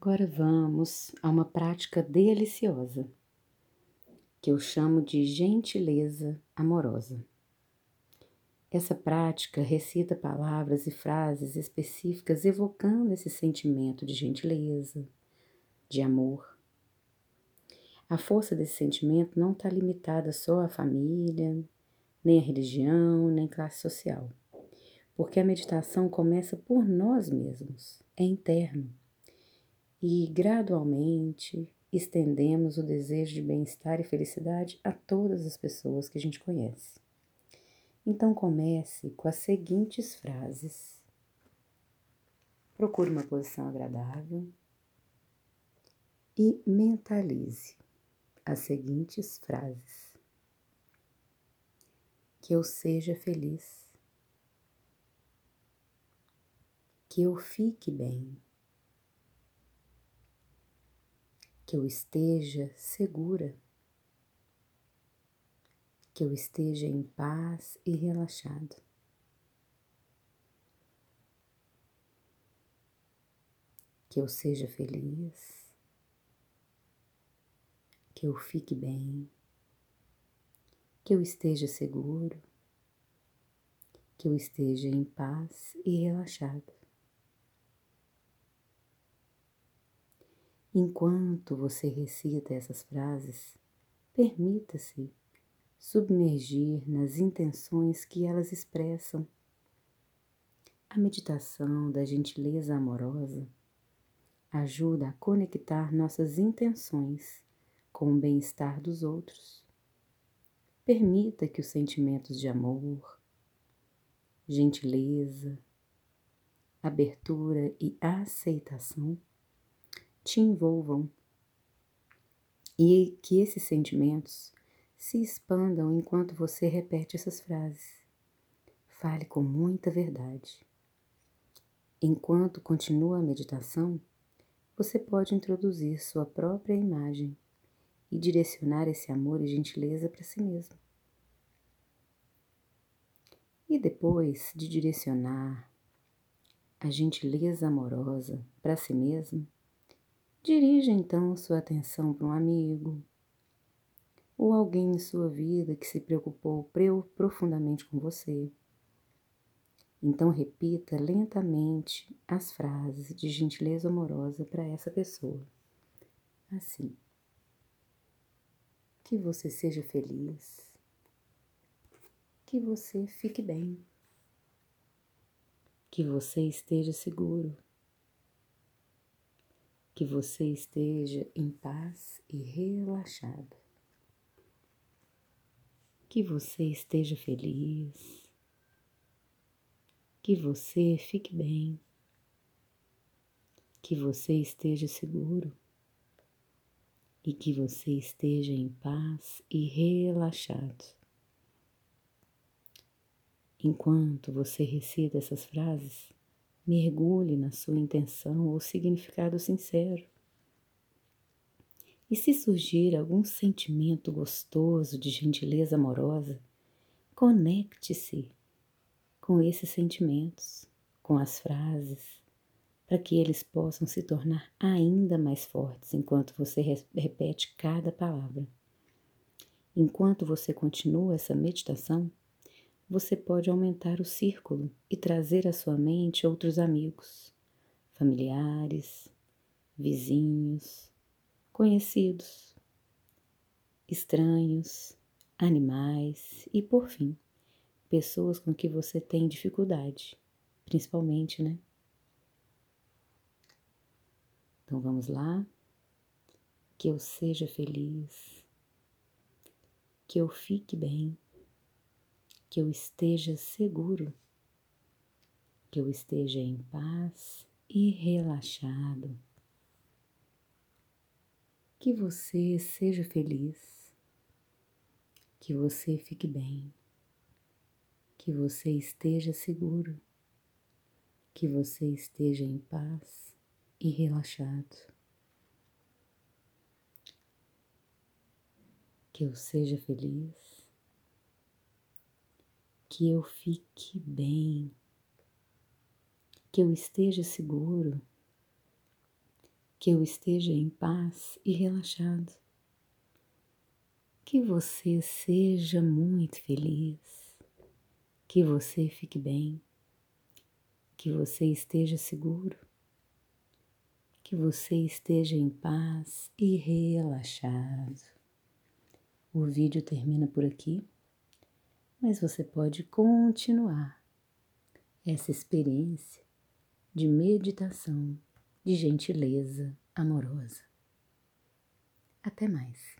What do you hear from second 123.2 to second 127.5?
que esses sentimentos se expandam enquanto você repete essas